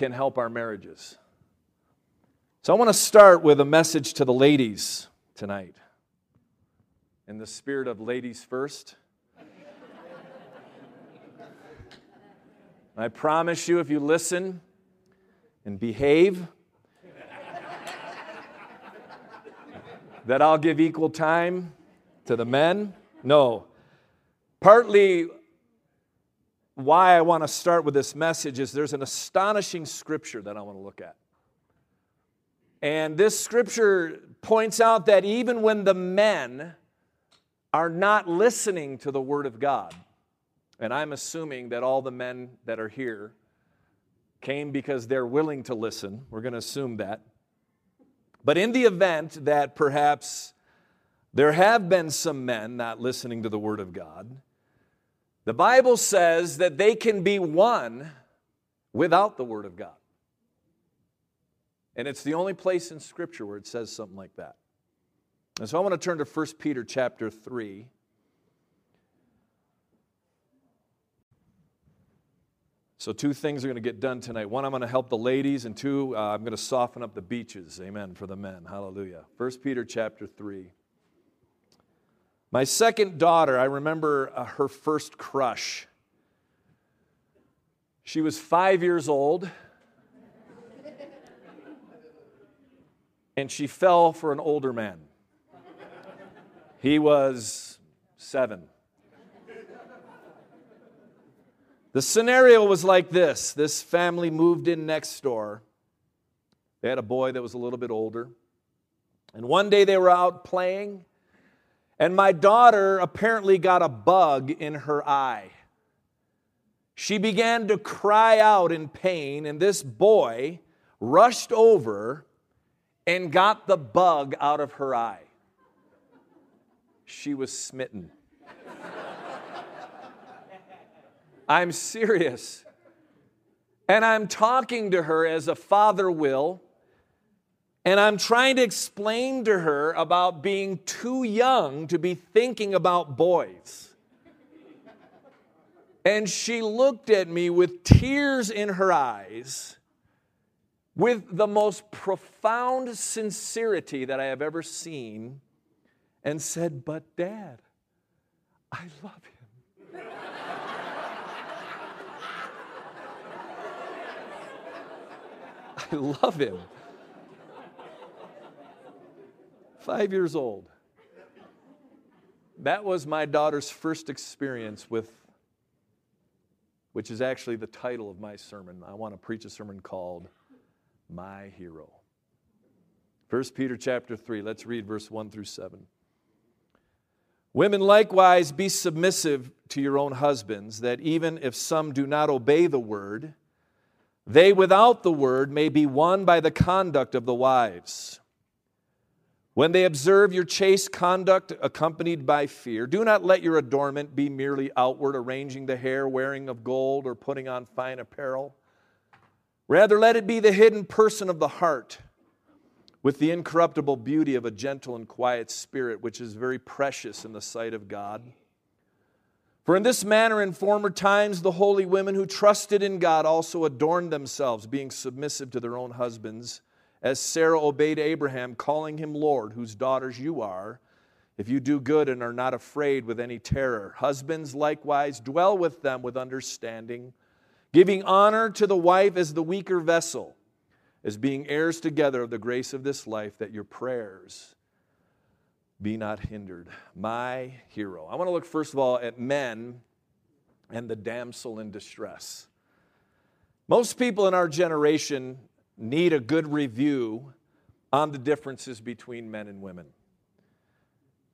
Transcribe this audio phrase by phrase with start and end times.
[0.00, 1.18] can help our marriages.
[2.62, 5.76] So I want to start with a message to the ladies tonight.
[7.28, 8.96] In the spirit of ladies first.
[12.96, 14.62] I promise you, if you listen
[15.66, 16.46] and behave,
[20.24, 21.74] that I'll give equal time
[22.24, 22.94] to the men.
[23.22, 23.66] No.
[24.60, 25.28] Partly
[26.74, 30.62] why I want to start with this message is there's an astonishing scripture that I
[30.62, 31.16] want to look at.
[32.82, 36.74] And this scripture points out that even when the men
[37.72, 39.94] are not listening to the word of God,
[40.78, 43.32] and I'm assuming that all the men that are here
[44.40, 47.20] came because they're willing to listen, we're going to assume that.
[48.42, 50.54] But in the event that perhaps
[51.34, 54.40] there have been some men not listening to the word of God,
[55.44, 58.10] the Bible says that they can be won
[58.92, 59.94] without the Word of God.
[61.96, 64.56] And it's the only place in Scripture where it says something like that.
[65.58, 67.86] And so I want to turn to 1 Peter chapter 3.
[72.96, 74.50] So, two things are going to get done tonight.
[74.50, 77.14] One, I'm going to help the ladies, and two, uh, I'm going to soften up
[77.14, 77.80] the beaches.
[77.82, 78.14] Amen.
[78.14, 78.66] For the men.
[78.68, 79.24] Hallelujah.
[79.38, 80.70] 1 Peter chapter 3.
[82.52, 85.86] My second daughter, I remember uh, her first crush.
[88.02, 89.48] She was five years old,
[93.36, 94.98] and she fell for an older man.
[96.80, 97.78] He was
[98.16, 98.64] seven.
[101.92, 105.62] The scenario was like this this family moved in next door.
[106.80, 108.28] They had a boy that was a little bit older.
[109.34, 111.04] And one day they were out playing,
[112.00, 115.50] and my daughter apparently got a bug in her eye.
[116.94, 120.60] She began to cry out in pain, and this boy
[120.98, 122.24] rushed over
[123.06, 125.20] and got the bug out of her eye.
[127.04, 128.10] She was smitten.
[131.46, 132.64] I'm serious.
[133.88, 136.62] And I'm talking to her as a father will
[137.90, 143.16] and I'm trying to explain to her about being too young to be thinking about
[143.16, 143.88] boys.
[146.04, 149.76] And she looked at me with tears in her eyes,
[150.94, 155.40] with the most profound sincerity that I have ever seen,
[156.22, 157.58] and said, But, Dad,
[158.70, 160.00] I love him.
[165.90, 166.60] I love him.
[169.90, 170.68] Five years old.
[172.60, 175.10] That was my daughter's first experience with,
[176.92, 178.84] which is actually the title of my sermon.
[178.86, 180.28] I want to preach a sermon called
[181.12, 181.90] My Hero.
[183.30, 185.80] 1 Peter chapter 3, let's read verse 1 through 7.
[187.52, 192.68] Women likewise be submissive to your own husbands, that even if some do not obey
[192.68, 193.34] the word,
[194.24, 198.20] they without the word may be won by the conduct of the wives
[199.54, 204.28] when they observe your chaste conduct accompanied by fear, do not let your adornment be
[204.28, 208.54] merely outward, arranging the hair, wearing of gold, or putting on fine apparel.
[209.66, 211.98] Rather, let it be the hidden person of the heart,
[213.02, 217.32] with the incorruptible beauty of a gentle and quiet spirit, which is very precious in
[217.32, 218.32] the sight of God.
[219.64, 223.64] For in this manner, in former times, the holy women who trusted in God also
[223.64, 226.62] adorned themselves, being submissive to their own husbands
[227.02, 230.80] as Sarah obeyed Abraham, calling him Lord, whose daughters you are,
[231.38, 233.94] if you do good and are not afraid with any terror.
[233.96, 237.14] Husbands likewise dwell with them with understanding,
[237.72, 240.36] giving honor to the wife as the weaker vessel,
[241.02, 244.54] as being heirs together of the grace of this life, that your prayers
[245.80, 246.68] be not hindered.
[246.94, 248.06] My hero.
[248.10, 249.80] I want to look first of all at men
[250.70, 252.48] and the damsel in distress.
[253.66, 255.38] Most people in our generation
[255.80, 257.32] need a good review
[257.92, 259.86] on the differences between men and women.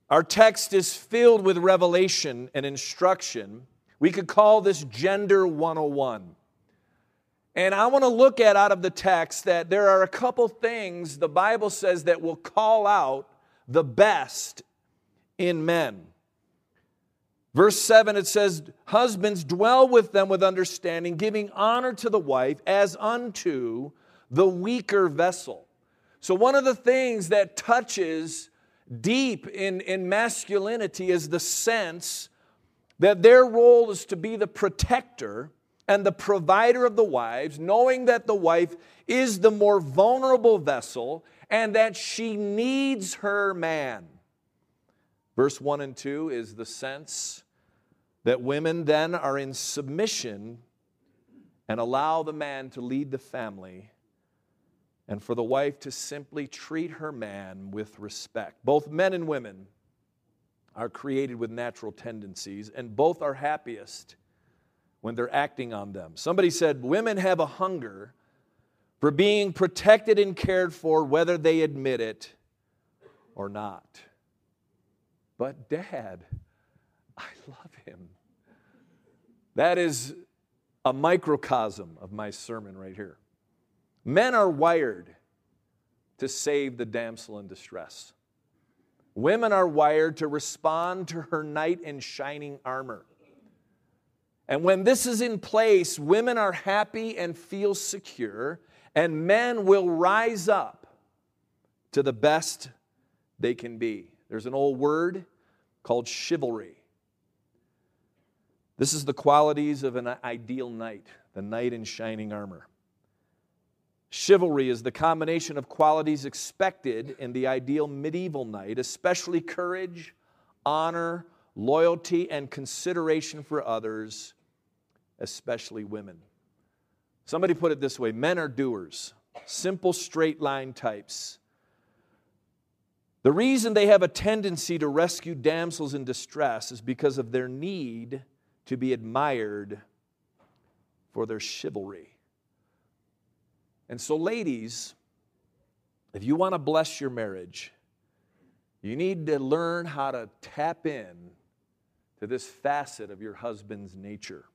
[0.09, 3.67] Our text is filled with revelation and instruction.
[3.99, 6.35] We could call this Gender 101.
[7.55, 10.47] And I want to look at out of the text that there are a couple
[10.47, 13.27] things the Bible says that will call out
[13.67, 14.61] the best
[15.37, 16.05] in men.
[17.53, 22.59] Verse 7, it says, Husbands, dwell with them with understanding, giving honor to the wife
[22.67, 23.91] as unto
[24.29, 25.67] the weaker vessel.
[26.19, 28.49] So, one of the things that touches
[29.01, 32.29] deep in, in masculinity is the sense
[32.99, 35.51] that their role is to be the protector
[35.87, 38.75] and the provider of the wives, knowing that the wife
[39.07, 44.05] is the more vulnerable vessel and that she needs her man.
[45.35, 47.43] Verse 1 and 2 is the sense
[48.23, 50.57] that women then are in submission
[51.69, 53.91] and allow the man to lead the family
[55.07, 58.63] and for the wife to simply treat her man with respect.
[58.65, 59.67] Both men and women
[60.75, 64.15] are created with natural tendencies, and both are happiest
[65.01, 66.11] when they're acting on them.
[66.15, 68.13] Somebody said women have a hunger
[68.99, 72.33] for being protected and cared for, whether they admit it
[73.35, 74.01] or not.
[75.37, 76.25] But, Dad,
[77.17, 78.09] I love him.
[79.55, 80.15] That is
[80.83, 83.17] a microcosm of my sermon right here.
[84.07, 85.13] Men are wired
[86.19, 88.13] to save the damsel in distress.
[89.15, 93.05] Women are wired to respond to her knight in shining armor.
[94.47, 98.61] And when this is in place, women are happy and feel secure,
[98.95, 100.87] and men will rise up
[101.91, 102.69] to the best
[103.41, 104.07] they can be.
[104.29, 105.25] There's an old word
[105.83, 106.81] called chivalry.
[108.77, 112.67] This is the qualities of an ideal knight, the knight in shining armor.
[114.09, 120.15] Chivalry is the combination of qualities expected in the ideal medieval knight, especially courage,
[120.65, 121.25] honor,
[121.55, 124.33] loyalty, and consideration for others,
[125.19, 126.17] especially women.
[127.25, 129.13] Somebody put it this way men are doers,
[129.45, 131.39] simple straight line types.
[133.23, 137.49] The reason they have a tendency to rescue damsels in distress is because of their
[137.49, 138.23] need
[138.67, 139.81] to be admired
[141.11, 142.16] for their chivalry.
[143.89, 144.95] And so, ladies,
[146.13, 147.71] if you want to bless your marriage,
[148.81, 151.31] you need to learn how to tap in
[152.19, 154.45] to this facet of your husband's nature.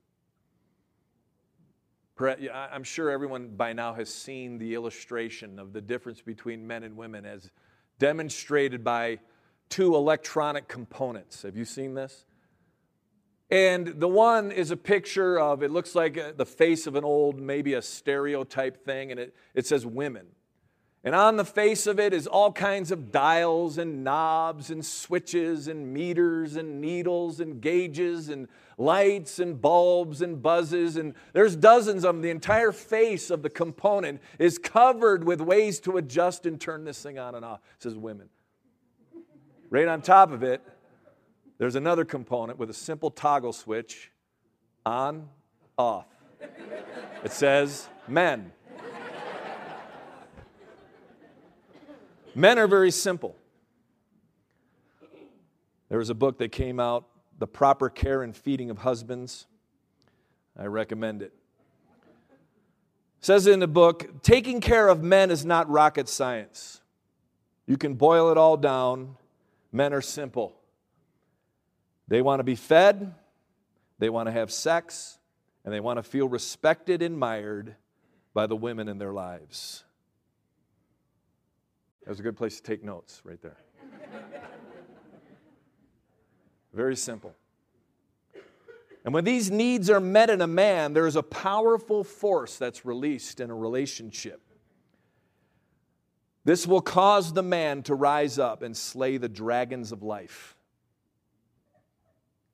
[2.53, 6.95] I'm sure everyone by now has seen the illustration of the difference between men and
[6.95, 7.49] women as
[7.97, 9.19] demonstrated by
[9.69, 11.41] two electronic components.
[11.41, 12.25] Have you seen this?
[13.53, 17.03] And the one is a picture of, it looks like uh, the face of an
[17.03, 20.25] old, maybe a stereotype thing, and it, it says women.
[21.03, 25.67] And on the face of it is all kinds of dials and knobs and switches
[25.67, 28.47] and meters and needles and gauges and
[28.79, 30.95] lights and bulbs and buzzes.
[30.95, 32.23] And there's dozens of them.
[32.23, 37.03] The entire face of the component is covered with ways to adjust and turn this
[37.03, 37.59] thing on and off.
[37.75, 38.29] It says women.
[39.69, 40.63] Right on top of it
[41.63, 44.11] there's another component with a simple toggle switch
[44.85, 45.29] on,
[45.77, 46.07] off.
[47.23, 48.51] It says men.
[52.35, 53.37] Men are very simple.
[55.87, 57.07] There was a book that came out,
[57.39, 59.45] The Proper Care and Feeding of Husbands.
[60.59, 61.31] I recommend it.
[61.31, 61.33] it.
[63.21, 66.81] Says in the book, taking care of men is not rocket science.
[67.65, 69.15] You can boil it all down.
[69.71, 70.57] Men are simple.
[72.07, 73.13] They want to be fed,
[73.99, 75.17] they want to have sex,
[75.63, 77.75] and they want to feel respected and admired
[78.33, 79.83] by the women in their lives.
[82.03, 83.57] That was a good place to take notes right there.
[86.73, 87.33] Very simple.
[89.05, 92.85] And when these needs are met in a man, there is a powerful force that's
[92.85, 94.41] released in a relationship.
[96.45, 100.57] This will cause the man to rise up and slay the dragons of life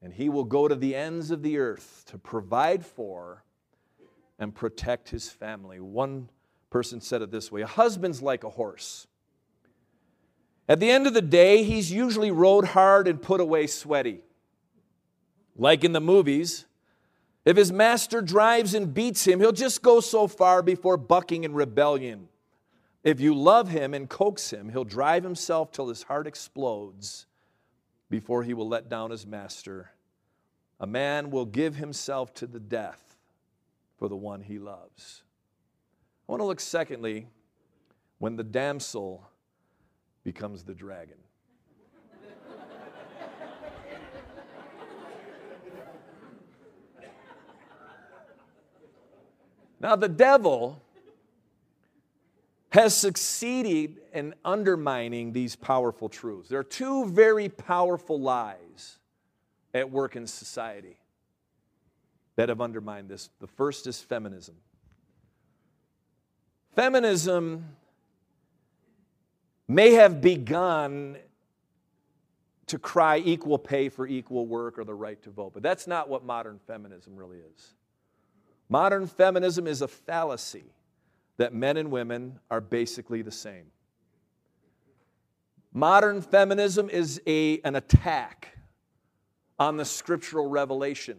[0.02, 3.44] and he will go to the ends of the earth to provide for
[4.38, 5.80] and protect his family.
[5.80, 6.30] One
[6.70, 9.08] person said it this way A husband's like a horse.
[10.68, 14.22] At the end of the day, he's usually rode hard and put away sweaty.
[15.56, 16.66] Like in the movies,
[17.44, 21.54] if his master drives and beats him, he'll just go so far before bucking in
[21.54, 22.30] rebellion.
[23.04, 27.26] If you love him and coax him, he'll drive himself till his heart explodes
[28.10, 29.92] before he will let down his master.
[30.80, 33.16] A man will give himself to the death
[33.98, 35.24] for the one he loves.
[36.28, 37.28] I want to look, secondly,
[38.18, 39.30] when the damsel
[40.24, 41.18] becomes the dragon.
[49.80, 50.82] now, the devil
[52.80, 56.48] has succeeded in undermining these powerful truths.
[56.48, 59.00] There are two very powerful lies
[59.74, 60.98] at work in society
[62.38, 63.32] that have undermined this.
[63.42, 64.56] The first is feminism.
[66.74, 67.66] Feminism
[69.68, 71.18] may have begun
[72.68, 76.08] to cry equal pay for equal work or the right to vote, but that's not
[76.08, 77.74] what modern feminism really is.
[78.70, 80.64] Modern feminism is a fallacy
[81.40, 83.66] that men and women are basically the same.
[85.74, 88.58] Modern feminism is a, an attack
[89.58, 91.18] on the scriptural revelation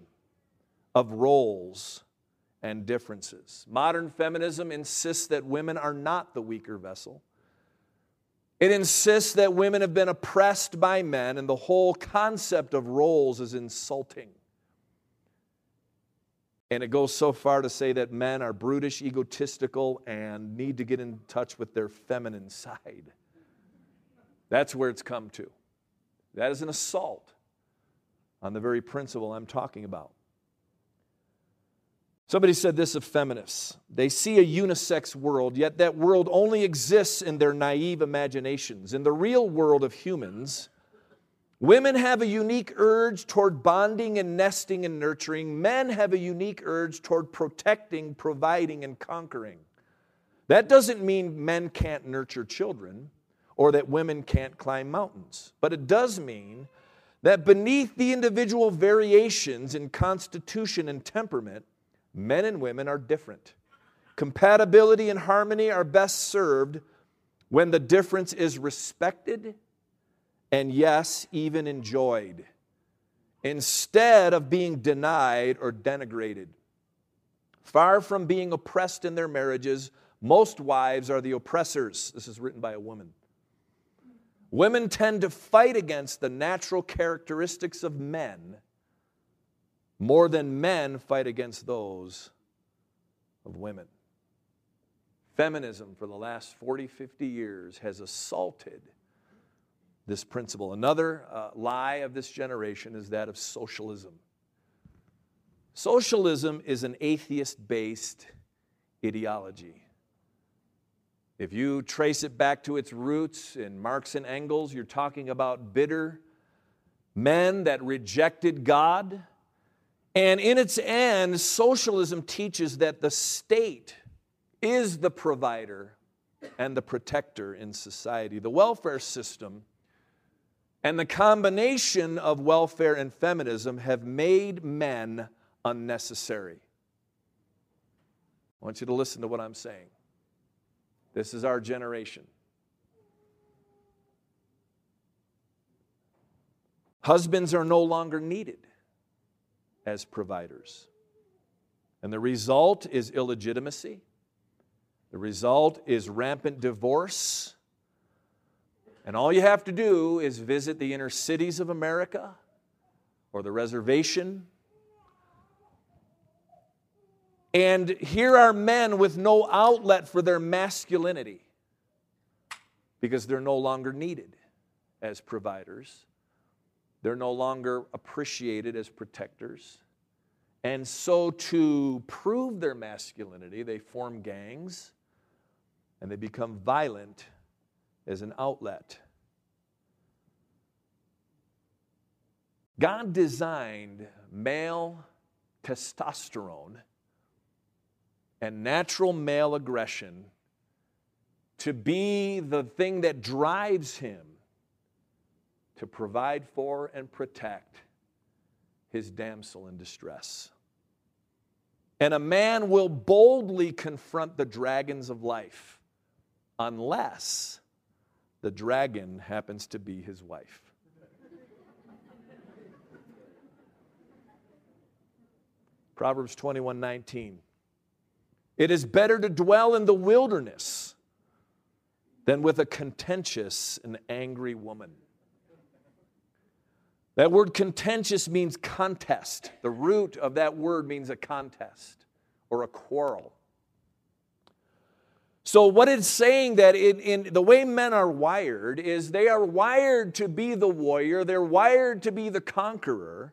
[0.95, 2.05] of roles
[2.63, 3.65] and differences.
[3.71, 7.23] Modern feminism insists that women are not the weaker vessel.
[8.59, 13.41] It insists that women have been oppressed by men, and the whole concept of roles
[13.41, 14.29] is insulting.
[16.71, 20.85] And it goes so far to say that men are brutish, egotistical, and need to
[20.85, 23.13] get in touch with their feminine side.
[24.49, 25.51] That's where it's come to.
[26.35, 27.35] That is an assault
[28.43, 30.13] on the very principle I'm talking about.
[32.29, 33.77] Somebody said this of feminists.
[33.93, 38.95] They see a unisex world, yet that world only exists in their naive imaginations.
[38.95, 40.69] In the real world of humans,
[41.61, 45.61] women have a unique urge toward bonding and nesting and nurturing.
[45.61, 49.59] Men have a unique urge toward protecting, providing, and conquering.
[50.49, 53.11] That doesn't mean men can't nurture children
[53.57, 56.67] or that women can't climb mountains, but it does mean
[57.23, 61.65] that beneath the individual variations in constitution and temperament,
[62.15, 63.55] Men and women are different.
[64.17, 66.81] Compatibility and harmony are best served
[67.49, 69.55] when the difference is respected
[70.53, 72.45] and, yes, even enjoyed,
[73.43, 76.49] instead of being denied or denigrated.
[77.63, 79.91] Far from being oppressed in their marriages,
[80.21, 82.11] most wives are the oppressors.
[82.15, 83.13] This is written by a woman.
[84.51, 88.57] Women tend to fight against the natural characteristics of men
[90.01, 92.31] more than men fight against those
[93.45, 93.85] of women.
[95.37, 98.81] Feminism for the last 40, 50 years has assaulted
[100.11, 100.73] this principle.
[100.73, 104.13] Another uh, lie of this generation is that of socialism.
[105.73, 108.27] Socialism is an atheist based
[109.07, 109.83] ideology.
[111.39, 115.73] If you trace it back to its roots in Marx and Engels, you're talking about
[115.73, 116.21] bitter
[117.15, 119.23] men that rejected God
[120.15, 123.95] and in its end, socialism teaches that the state
[124.61, 125.97] is the provider
[126.59, 128.41] and the protector in society.
[128.41, 129.63] The welfare system
[130.83, 135.29] and the combination of welfare and feminism have made men
[135.65, 136.59] unnecessary.
[138.61, 139.89] I want you to listen to what I'm saying.
[141.13, 142.27] This is our generation.
[147.03, 148.67] Husbands are no longer needed
[149.87, 150.87] as providers.
[152.03, 154.01] And the result is illegitimacy.
[155.11, 157.55] The result is rampant divorce.
[159.05, 162.35] And all you have to do is visit the inner cities of America
[163.33, 164.47] or the reservation.
[167.53, 171.41] And here are men with no outlet for their masculinity
[173.01, 174.37] because they're no longer needed
[175.03, 176.05] as providers.
[177.03, 179.79] They're no longer appreciated as protectors.
[180.63, 184.93] And so, to prove their masculinity, they form gangs
[186.03, 187.25] and they become violent
[188.11, 188.99] as an outlet.
[192.81, 195.05] God designed male
[195.63, 196.77] testosterone
[198.41, 200.25] and natural male aggression
[201.59, 204.23] to be the thing that drives him
[205.77, 207.77] to provide for and protect
[208.89, 210.51] his damsel in distress.
[212.01, 215.79] And a man will boldly confront the dragons of life
[216.59, 217.60] unless
[218.43, 220.61] the dragon happens to be his wife.
[225.95, 227.39] Proverbs 21 19.
[228.57, 230.95] It is better to dwell in the wilderness
[232.27, 234.93] than with a contentious and angry woman.
[237.17, 239.51] That word contentious means contest.
[239.63, 242.07] The root of that word means a contest
[242.51, 243.33] or a quarrel.
[245.45, 249.45] So, what it's saying that in, in, the way men are wired is they are
[249.45, 253.33] wired to be the warrior, they're wired to be the conqueror.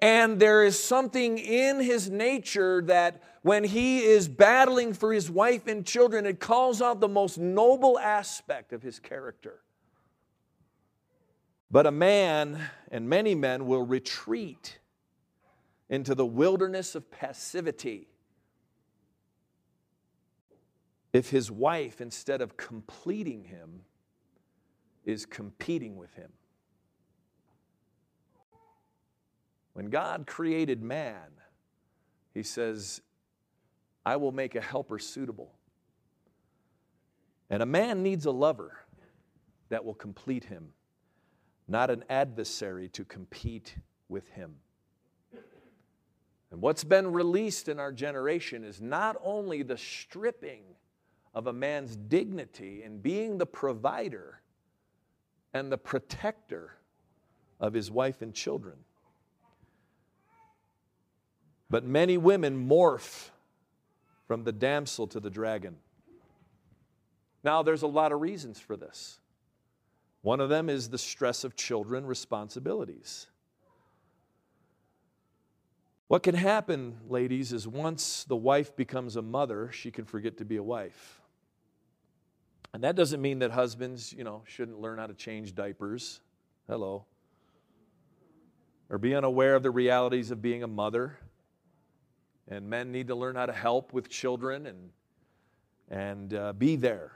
[0.00, 5.68] And there is something in his nature that when he is battling for his wife
[5.68, 9.60] and children, it calls out the most noble aspect of his character.
[11.70, 12.60] But a man,
[12.90, 14.80] and many men, will retreat
[15.88, 18.08] into the wilderness of passivity
[21.12, 23.82] if his wife, instead of completing him,
[25.04, 26.32] is competing with him.
[29.74, 31.30] When God created man,
[32.34, 33.00] he says,
[34.04, 35.52] I will make a helper suitable.
[37.50, 38.78] And a man needs a lover
[39.68, 40.72] that will complete him,
[41.68, 43.76] not an adversary to compete
[44.08, 44.54] with him.
[46.50, 50.62] And what's been released in our generation is not only the stripping
[51.34, 54.40] of a man's dignity in being the provider
[55.54, 56.74] and the protector
[57.58, 58.76] of his wife and children,
[61.70, 63.30] but many women morph
[64.26, 65.76] from the damsel to the dragon.
[67.44, 69.18] Now, there's a lot of reasons for this.
[70.20, 73.26] One of them is the stress of children responsibilities.
[76.08, 80.44] What can happen, ladies, is once the wife becomes a mother, she can forget to
[80.44, 81.21] be a wife.
[82.74, 86.20] And that doesn't mean that husbands, you know, shouldn't learn how to change diapers.
[86.66, 87.04] Hello.
[88.88, 91.18] Or be unaware of the realities of being a mother.
[92.48, 94.90] And men need to learn how to help with children and,
[95.90, 97.12] and uh, be there.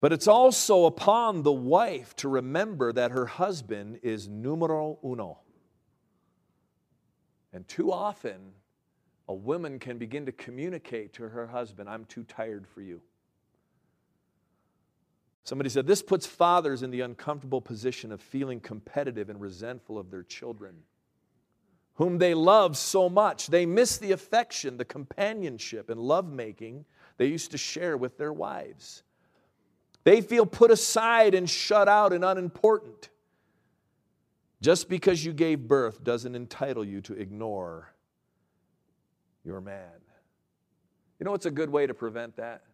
[0.00, 5.38] But it's also upon the wife to remember that her husband is numero uno.
[7.52, 8.52] And too often,
[9.28, 13.00] a woman can begin to communicate to her husband, I'm too tired for you.
[15.42, 20.10] Somebody said, This puts fathers in the uncomfortable position of feeling competitive and resentful of
[20.10, 20.74] their children,
[21.94, 23.48] whom they love so much.
[23.48, 26.84] They miss the affection, the companionship, and lovemaking
[27.16, 29.02] they used to share with their wives.
[30.04, 33.08] They feel put aside and shut out and unimportant.
[34.60, 37.92] Just because you gave birth doesn't entitle you to ignore
[39.46, 40.00] your man.
[41.18, 42.64] You know what's a good way to prevent that?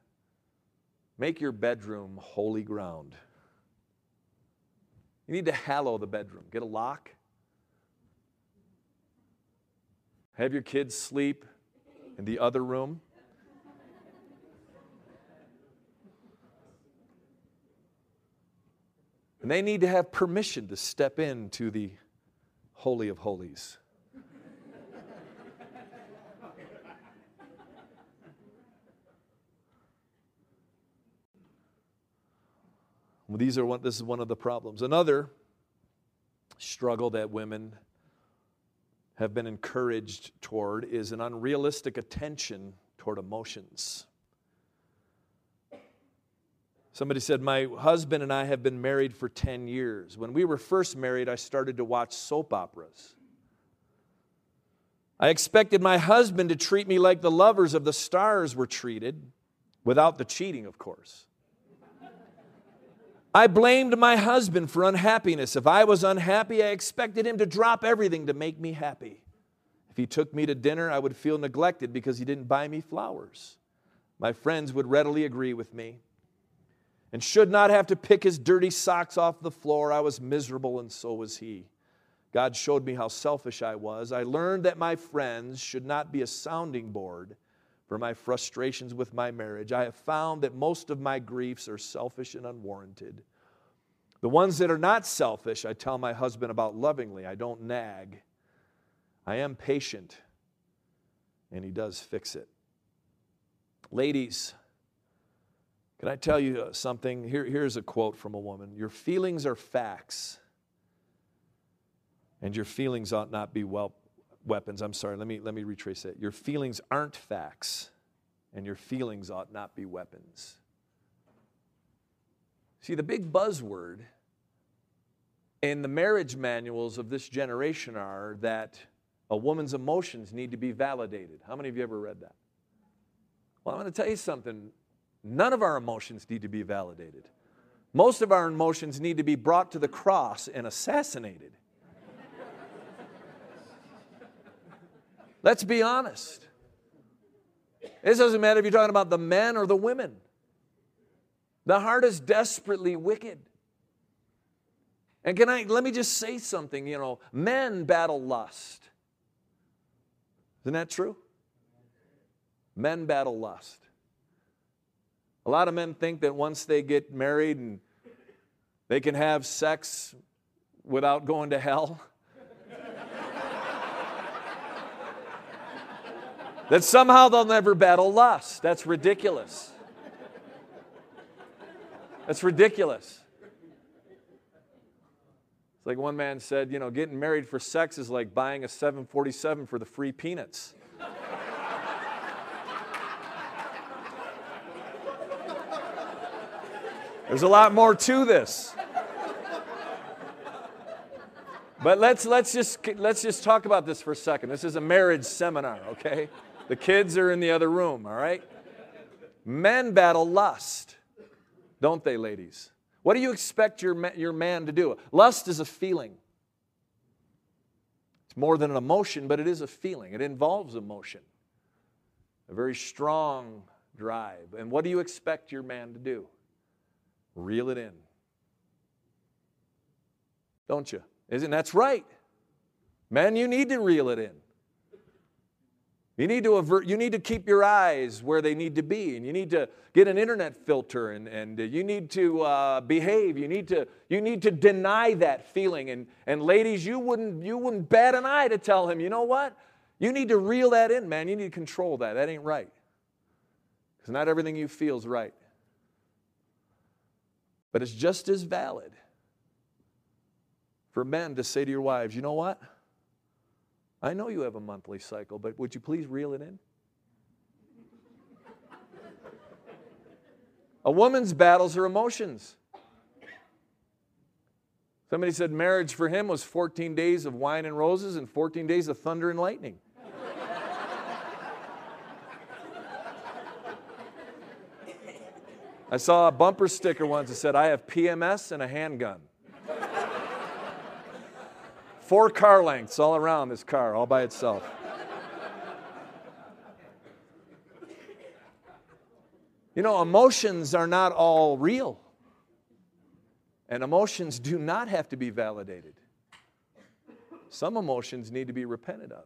[1.19, 3.14] Make your bedroom holy ground.
[5.29, 6.45] You need to hallow the bedroom.
[6.50, 7.11] Get a lock.
[10.33, 11.45] Have your kids sleep
[12.19, 13.00] in the other room.
[19.43, 21.93] And they need to have permission to step into the
[22.75, 23.78] Holy of Holies.
[33.38, 34.82] These are one, this is one of the problems.
[34.82, 35.30] Another
[36.58, 37.75] struggle that women
[39.14, 44.06] have been encouraged toward is an unrealistic attention toward emotions.
[46.92, 50.18] Somebody said, My husband and I have been married for 10 years.
[50.18, 53.14] When we were first married, I started to watch soap operas.
[55.18, 59.23] I expected my husband to treat me like the lovers of the stars were treated,
[59.84, 61.26] without the cheating, of course.
[63.34, 65.56] I blamed my husband for unhappiness.
[65.56, 69.23] If I was unhappy, I expected him to drop everything to make me happy.
[69.90, 72.80] If he took me to dinner, I would feel neglected because he didn't buy me
[72.80, 73.56] flowers.
[74.18, 76.00] My friends would readily agree with me
[77.12, 79.92] and should not have to pick his dirty socks off the floor.
[79.92, 81.66] I was miserable, and so was he.
[82.32, 84.12] God showed me how selfish I was.
[84.12, 87.36] I learned that my friends should not be a sounding board
[87.93, 89.71] for my frustrations with my marriage.
[89.71, 93.23] I have found that most of my griefs are selfish and unwarranted.
[94.23, 97.26] The ones that are not selfish, I tell my husband about lovingly.
[97.26, 98.23] I don't nag.
[99.26, 100.17] I am patient,
[101.52, 102.49] and he does fix it.
[103.91, 104.55] Ladies,
[106.00, 107.28] can I tell you uh, something?
[107.28, 110.39] Here, here's a quote from a woman Your feelings are facts,
[112.41, 113.93] and your feelings ought not be well,
[114.45, 114.83] weapons.
[114.83, 116.17] I'm sorry, let me, let me retrace it.
[116.19, 117.91] Your feelings aren't facts,
[118.55, 120.57] and your feelings ought not be weapons.
[122.81, 124.00] See, the big buzzword
[125.63, 128.78] in the marriage manuals of this generation are that
[129.31, 131.41] a woman's emotions need to be validated.
[131.47, 132.35] How many of you ever read that?
[133.65, 134.71] Well, I'm going to tell you something.
[135.23, 137.28] None of our emotions need to be validated.
[137.95, 141.52] Most of our emotions need to be brought to the cross and assassinated.
[145.43, 146.47] Let's be honest.
[148.02, 150.17] It doesn't matter if you're talking about the men or the women.
[151.67, 153.39] The heart is desperately wicked.
[155.25, 158.83] And can I let me just say something, you know, men battle lust.
[160.65, 161.17] Isn't that true?
[162.75, 163.78] Men battle lust.
[165.47, 167.81] A lot of men think that once they get married and
[168.89, 170.15] they can have sex
[170.85, 172.00] without going to hell.
[176.73, 178.63] That somehow they'll never battle lust.
[178.63, 179.71] That's ridiculous.
[182.26, 183.21] That's ridiculous.
[185.76, 188.69] It's like one man said, you know, getting married for sex is like buying a
[188.69, 190.73] 747 for the free peanuts.
[197.28, 198.75] There's a lot more to this.
[201.82, 204.49] But let's, let's, just, let's just talk about this for a second.
[204.49, 206.30] This is a marriage seminar, okay?
[206.73, 208.43] The kids are in the other room, all right?
[209.45, 210.97] Men battle lust,
[211.82, 212.71] don't they, ladies?
[213.02, 214.97] What do you expect your, your man to do?
[215.13, 216.15] Lust is a feeling.
[218.25, 220.15] It's more than an emotion, but it is a feeling.
[220.15, 221.21] It involves emotion,
[222.49, 224.54] a very strong drive.
[224.58, 226.26] And what do you expect your man to do?
[227.35, 227.93] Reel it in.
[230.69, 231.02] Don't you?
[231.28, 232.06] Isn't that's right?
[233.11, 234.42] Men, you need to reel it in.
[236.23, 239.17] You need to avert, you need to keep your eyes where they need to be,
[239.17, 243.37] and you need to get an internet filter, and, and you need to uh, behave.
[243.37, 245.91] You need to, you need to deny that feeling.
[245.91, 249.25] And, and ladies, you wouldn't, you wouldn't bat an eye to tell him, you know
[249.25, 249.56] what?
[249.99, 251.26] You need to reel that in, man.
[251.26, 252.13] You need to control that.
[252.13, 252.71] That ain't right.
[253.99, 255.35] Because not everything you feel is right.
[257.73, 258.93] But it's just as valid
[260.93, 262.63] for men to say to your wives, you know what?
[264.02, 266.58] I know you have a monthly cycle, but would you please reel it in?
[270.84, 272.56] a woman's battles her emotions.
[275.08, 278.88] Somebody said marriage for him was 14 days of wine and roses and 14 days
[278.88, 279.78] of thunder and lightning.
[285.91, 289.21] I saw a bumper sticker once that said, I have PMS and a handgun.
[292.13, 294.63] Four car lengths all around this car, all by itself.
[299.75, 301.99] You know, emotions are not all real.
[303.71, 305.95] And emotions do not have to be validated.
[307.49, 309.25] Some emotions need to be repented of.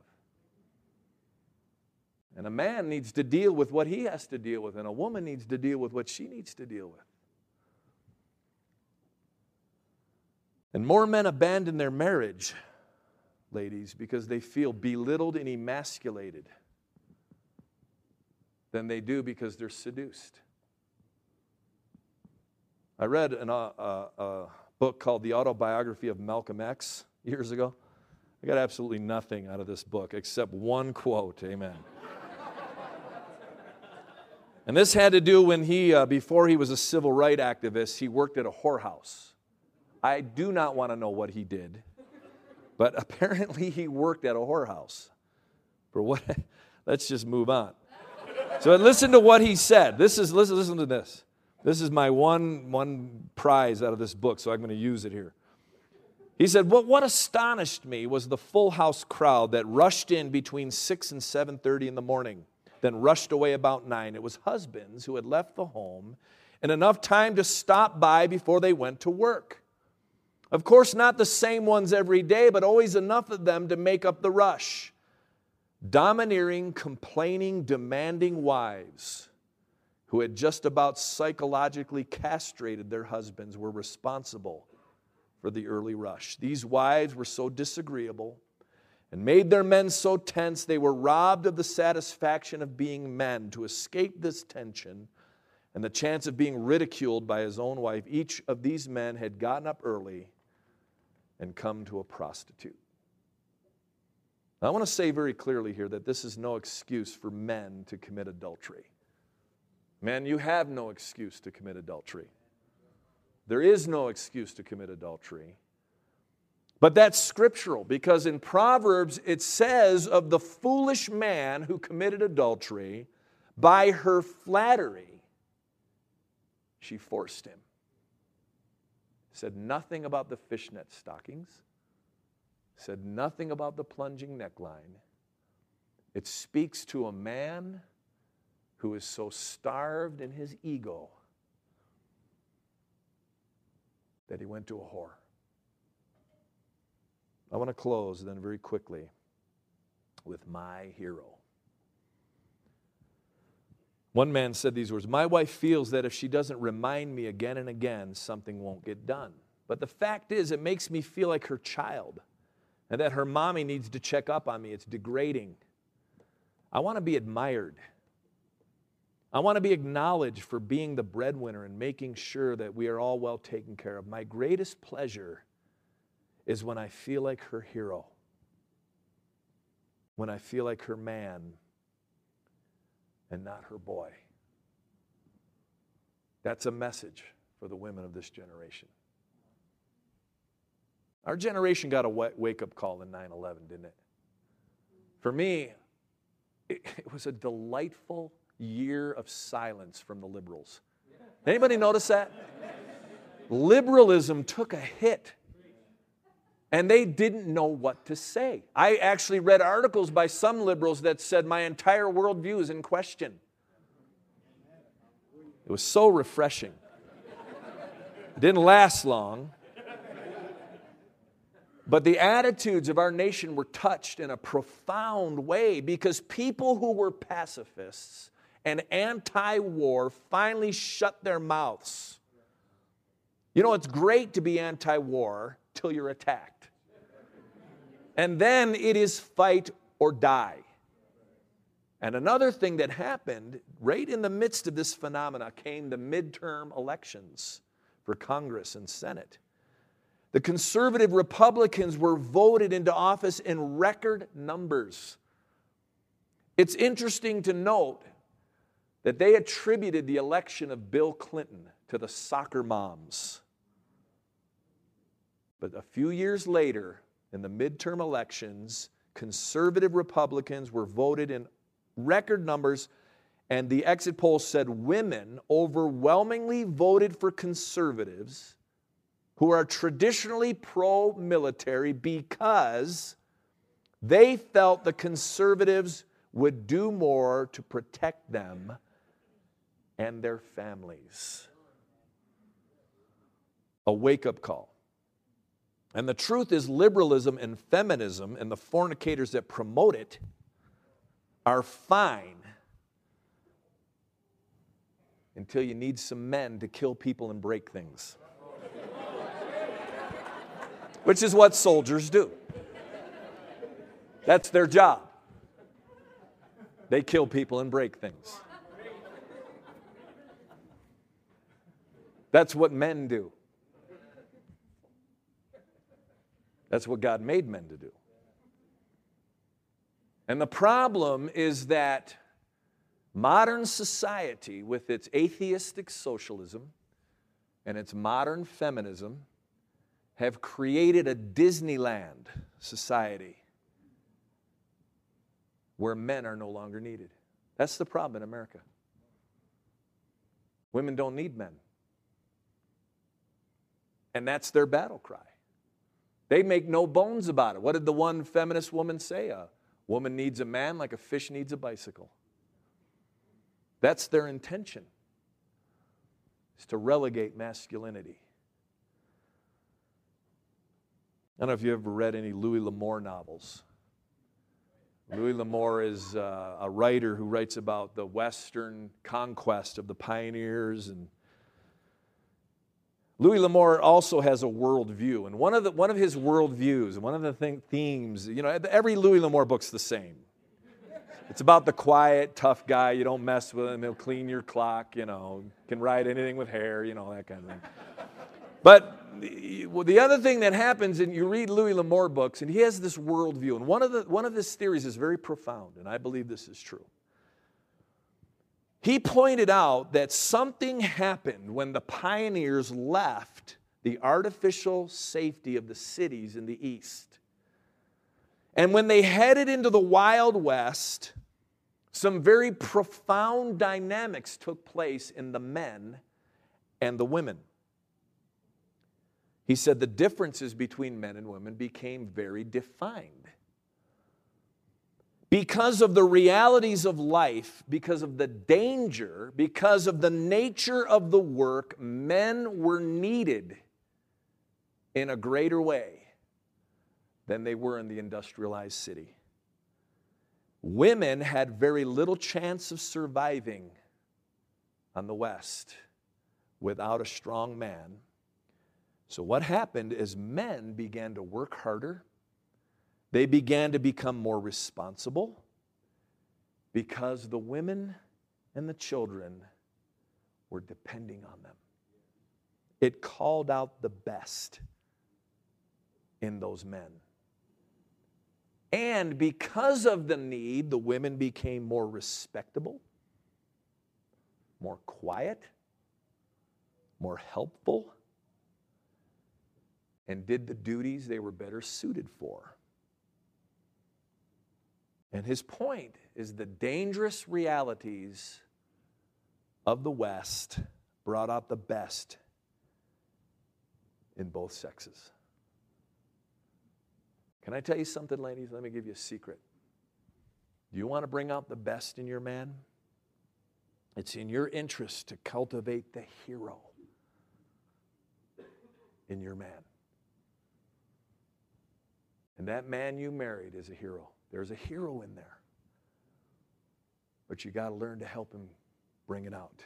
[2.37, 4.92] And a man needs to deal with what he has to deal with, and a
[4.92, 7.03] woman needs to deal with what she needs to deal with.
[10.72, 12.55] And more men abandon their marriage
[13.52, 16.48] ladies, because they feel belittled and emasculated
[18.72, 20.40] than they do because they're seduced.
[22.98, 24.46] I read uh, uh, a
[24.78, 27.74] book called The Autobiography of Malcolm X years ago.
[28.42, 31.42] I got absolutely nothing out of this book except one quote.
[31.42, 31.76] Amen.
[34.66, 37.98] and this had to do when he, uh, before he was a civil rights activist,
[37.98, 39.32] he worked at a whorehouse.
[40.02, 41.82] I do not want to know what he did.
[42.78, 45.10] But apparently he worked at a whorehouse.
[45.92, 46.22] For what?
[46.86, 47.72] Let's just move on.
[48.60, 49.98] So listen to what he said.
[49.98, 51.24] This is listen, listen to this.
[51.64, 55.04] This is my one, one prize out of this book, so I'm going to use
[55.04, 55.34] it here.
[56.38, 60.70] He said, well, what astonished me was the full house crowd that rushed in between
[60.70, 62.44] 6 and 7.30 in the morning,
[62.82, 64.14] then rushed away about 9.
[64.14, 66.16] It was husbands who had left the home
[66.62, 69.62] and enough time to stop by before they went to work.
[70.52, 74.04] Of course, not the same ones every day, but always enough of them to make
[74.04, 74.92] up the rush.
[75.88, 79.28] Domineering, complaining, demanding wives
[80.06, 84.66] who had just about psychologically castrated their husbands were responsible
[85.40, 86.37] for the early rush.
[86.37, 88.38] These wives were so disagreeable
[89.12, 93.50] and made their men so tense they were robbed of the satisfaction of being men.
[93.50, 95.09] To escape this tension
[95.74, 99.38] and the chance of being ridiculed by his own wife, each of these men had
[99.38, 100.28] gotten up early
[101.40, 102.79] and come to a prostitute.
[104.61, 107.85] Now, I want to say very clearly here that this is no excuse for men
[107.88, 108.85] to commit adultery.
[110.01, 112.29] Men, you have no excuse to commit adultery.
[113.46, 115.57] There is no excuse to commit adultery.
[116.81, 123.07] But that's scriptural because in Proverbs it says of the foolish man who committed adultery,
[123.57, 125.22] by her flattery,
[126.79, 127.59] she forced him
[129.37, 131.51] said nothing about the fishnet stockings,
[132.77, 134.96] said nothing about the plunging neckline.
[136.14, 137.83] It speaks to a man
[138.79, 141.11] who is so starved in his ego
[144.29, 145.16] that he went to a whore.
[147.53, 149.11] I want to close then very quickly
[150.25, 151.36] with my hero.
[154.16, 157.59] One man said these words My wife feels that if she doesn't remind me again
[157.59, 159.35] and again, something won't get done.
[159.68, 162.22] But the fact is, it makes me feel like her child
[162.88, 164.72] and that her mommy needs to check up on me.
[164.72, 165.57] It's degrading.
[166.72, 167.76] I want to be admired.
[169.35, 172.98] I want to be acknowledged for being the breadwinner and making sure that we are
[172.98, 174.07] all well taken care of.
[174.07, 175.44] My greatest pleasure
[176.46, 178.07] is when I feel like her hero,
[180.14, 181.52] when I feel like her man
[183.30, 184.10] and not her boy.
[186.42, 187.24] That's a message
[187.58, 188.88] for the women of this generation.
[191.24, 193.94] Our generation got a wake up call in 9 11, didn't it?
[195.20, 195.72] For me,
[196.68, 200.80] it, it was a delightful year of silence from the liberals.
[201.46, 202.32] Anybody notice that?
[203.50, 205.34] Liberalism took a hit
[206.72, 208.64] and they didn't know what to say.
[208.74, 213.38] I actually read articles by some liberals that said my entire worldview is in question.
[215.64, 216.72] It was so refreshing.
[218.37, 219.52] It didn't last long.
[221.88, 226.92] But the attitudes of our nation were touched in a profound way because people who
[226.92, 228.31] were pacifists
[228.64, 232.18] and anti war finally shut their mouths.
[233.55, 236.55] You know, it's great to be anti war till you're attacked.
[238.16, 240.59] And then it is fight or die.
[242.00, 246.76] And another thing that happened right in the midst of this phenomena came the midterm
[246.76, 247.61] elections
[248.05, 249.38] for Congress and Senate.
[250.33, 255.16] The conservative Republicans were voted into office in record numbers.
[256.57, 258.02] It's interesting to note
[259.02, 263.40] that they attributed the election of Bill Clinton to the soccer moms.
[265.61, 267.00] But a few years later,
[267.32, 271.46] in the midterm elections, conservative Republicans were voted in
[271.96, 272.88] record numbers,
[273.50, 278.54] and the exit polls said women overwhelmingly voted for conservatives
[279.36, 283.16] who are traditionally pro military because
[284.02, 288.72] they felt the conservatives would do more to protect them
[289.98, 291.48] and their families.
[293.86, 294.75] A wake up call.
[295.96, 300.18] And the truth is, liberalism and feminism and the fornicators that promote it
[301.46, 302.37] are fine
[305.37, 308.16] until you need some men to kill people and break things,
[311.04, 312.30] which is what soldiers do.
[314.26, 315.00] That's their job.
[316.90, 318.38] They kill people and break things.
[322.32, 323.32] That's what men do.
[326.68, 327.92] That's what God made men to do.
[330.29, 332.16] And the problem is that
[333.14, 336.72] modern society, with its atheistic socialism
[337.64, 339.22] and its modern feminism,
[340.16, 342.26] have created a Disneyland
[342.59, 343.37] society
[345.76, 347.11] where men are no longer needed.
[347.57, 348.59] That's the problem in America.
[350.72, 351.52] Women don't need men.
[354.14, 355.18] And that's their battle cry.
[356.28, 357.62] They make no bones about it.
[357.62, 359.28] What did the one feminist woman say?
[359.28, 359.48] A
[359.86, 362.10] woman needs a man like a fish needs a bicycle.
[363.80, 364.84] That's their intention,
[366.58, 368.18] is to relegate masculinity.
[371.38, 373.62] I don't know if you ever read any Louis L'Amour novels.
[375.14, 380.88] Louis L'Amour is uh, a writer who writes about the Western conquest of the pioneers
[380.88, 381.06] and
[383.18, 387.14] Louis L'Amour also has a worldview, and one of, the, one of his worldviews, one
[387.14, 390.16] of the thing, themes, you know, every Louis L'Amour book's the same.
[391.31, 392.92] It's about the quiet, tough guy.
[392.92, 393.83] You don't mess with him.
[393.83, 397.40] He'll clean your clock, you know, can ride anything with hair, you know, that kind
[397.40, 397.61] of thing.
[398.62, 399.00] But
[399.68, 402.81] well, the other thing that happens, and you read Louis L'Amour books, and he has
[402.81, 405.98] this worldview, and one of, the, one of his theories is very profound, and I
[405.98, 406.85] believe this is true.
[408.80, 415.74] He pointed out that something happened when the pioneers left the artificial safety of the
[415.74, 417.18] cities in the east.
[418.54, 421.12] And when they headed into the Wild West,
[421.92, 425.98] some very profound dynamics took place in the men
[426.80, 427.38] and the women.
[429.46, 433.25] He said the differences between men and women became very defined
[435.28, 441.10] because of the realities of life, because of the danger, because of the nature of
[441.10, 443.56] the work, men were needed
[444.94, 446.02] in a greater way
[447.26, 449.16] than they were in the industrialized city.
[450.62, 453.70] Women had very little chance of surviving
[454.94, 455.76] on the West
[456.60, 457.98] without a strong man.
[459.08, 462.04] So, what happened is men began to work harder
[463.16, 465.42] they began to become more responsible
[466.74, 467.94] because the women
[468.55, 469.40] and the children
[470.50, 471.55] were depending on them.
[472.83, 474.61] It called out the best
[476.20, 476.88] in those men.
[478.70, 482.83] And because of the need, the women became more respectable,
[484.61, 485.40] more quiet,
[487.00, 487.94] more helpful,
[490.07, 492.55] and did the duties they were better suited for.
[495.16, 498.38] And his point is the dangerous realities
[499.64, 500.59] of the West
[501.07, 502.18] brought out the best
[504.18, 505.12] in both sexes.
[507.42, 508.52] Can I tell you something, ladies?
[508.52, 509.38] Let me give you a secret.
[510.70, 512.52] Do you want to bring out the best in your man?
[513.96, 516.59] It's in your interest to cultivate the hero
[519.09, 519.64] in your man.
[522.37, 524.11] And that man you married is a hero.
[524.32, 525.38] There's a hero in there.
[527.28, 528.48] But you got to learn to help him
[529.06, 529.62] bring it out.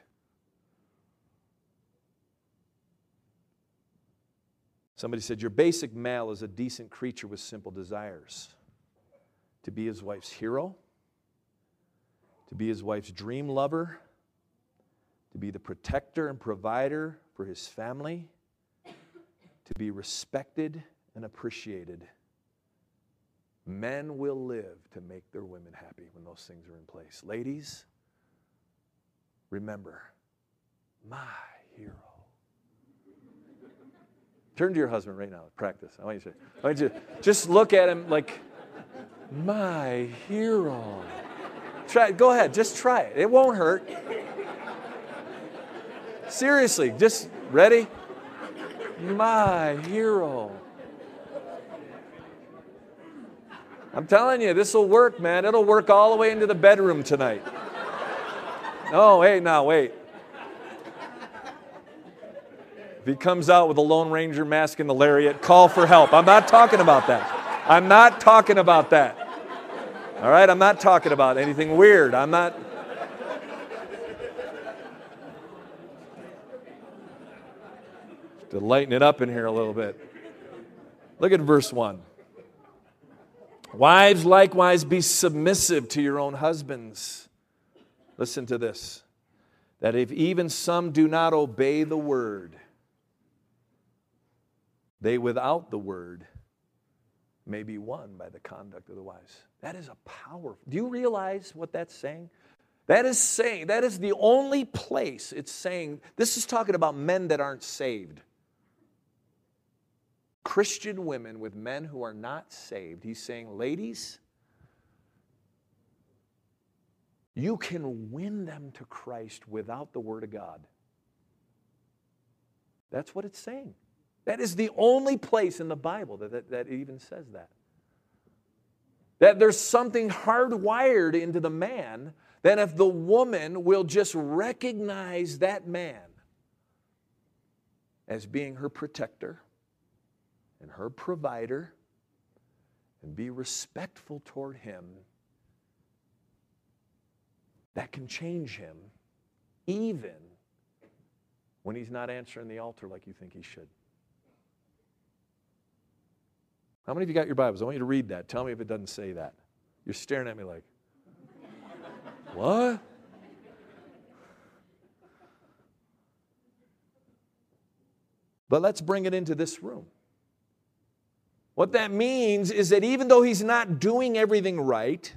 [4.96, 8.50] Somebody said, Your basic male is a decent creature with simple desires
[9.62, 10.76] to be his wife's hero,
[12.48, 13.98] to be his wife's dream lover,
[15.32, 18.28] to be the protector and provider for his family,
[18.84, 20.82] to be respected
[21.14, 22.06] and appreciated.
[23.70, 27.22] Men will live to make their women happy when those things are in place.
[27.24, 27.84] Ladies,
[29.50, 30.02] remember,
[31.08, 31.16] my
[31.76, 31.92] hero.
[34.56, 35.44] Turn to your husband right now.
[35.56, 35.92] Practice.
[36.02, 38.40] I want you to, I want you to just look at him like,
[39.44, 41.04] my hero.
[41.86, 42.10] Try.
[42.10, 42.52] Go ahead.
[42.52, 43.16] Just try it.
[43.16, 43.88] It won't hurt.
[46.28, 47.86] Seriously, just ready?
[49.00, 50.59] My hero.
[53.92, 55.44] I'm telling you, this will work, man.
[55.44, 57.42] It'll work all the way into the bedroom tonight.
[58.92, 59.92] Oh, hey, now, wait.
[63.00, 66.12] If he comes out with a Lone Ranger mask and the lariat, call for help.
[66.12, 67.64] I'm not talking about that.
[67.66, 69.16] I'm not talking about that.
[70.20, 70.48] All right?
[70.48, 72.14] I'm not talking about anything weird.
[72.14, 72.58] I'm not.
[78.50, 79.98] To lighten it up in here a little bit.
[81.20, 82.00] Look at verse 1.
[83.72, 87.28] Wives, likewise, be submissive to your own husbands.
[88.16, 89.02] Listen to this
[89.80, 92.54] that if even some do not obey the word,
[95.00, 96.26] they without the word
[97.46, 99.38] may be won by the conduct of the wives.
[99.62, 100.58] That is a powerful.
[100.68, 102.28] Do you realize what that's saying?
[102.86, 107.28] That is saying, that is the only place it's saying, this is talking about men
[107.28, 108.20] that aren't saved.
[110.44, 113.04] Christian women with men who are not saved.
[113.04, 114.18] He's saying, ladies,
[117.34, 120.66] you can win them to Christ without the Word of God.
[122.90, 123.74] That's what it's saying.
[124.24, 127.48] That is the only place in the Bible that, that, that even says that.
[129.18, 135.66] That there's something hardwired into the man that if the woman will just recognize that
[135.66, 136.00] man
[138.08, 139.42] as being her protector,
[140.60, 141.74] and her provider
[143.02, 144.84] and be respectful toward him,
[147.74, 148.76] that can change him
[149.66, 150.10] even
[151.62, 153.68] when he's not answering the altar like you think he should.
[156.86, 157.62] How many of you got your Bibles?
[157.62, 158.28] I want you to read that.
[158.28, 159.34] Tell me if it doesn't say that.
[159.86, 160.64] You're staring at me like,
[162.34, 162.80] what?
[168.48, 169.86] But let's bring it into this room.
[171.60, 175.12] What that means is that even though he's not doing everything right,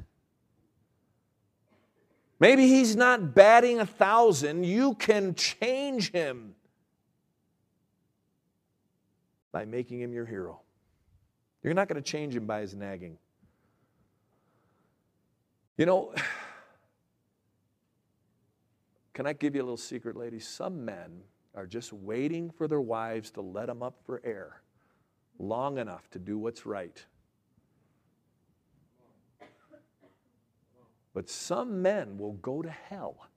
[2.38, 6.54] maybe he's not batting a thousand, you can change him
[9.54, 10.60] by making him your hero.
[11.64, 13.18] You're not going to change him by his nagging.
[15.78, 16.14] You know,
[19.14, 20.46] can I give you a little secret, ladies?
[20.46, 21.22] Some men
[21.56, 24.63] are just waiting for their wives to let them up for air
[25.48, 27.04] long enough to do what's right.
[31.14, 33.28] But some men will go to hell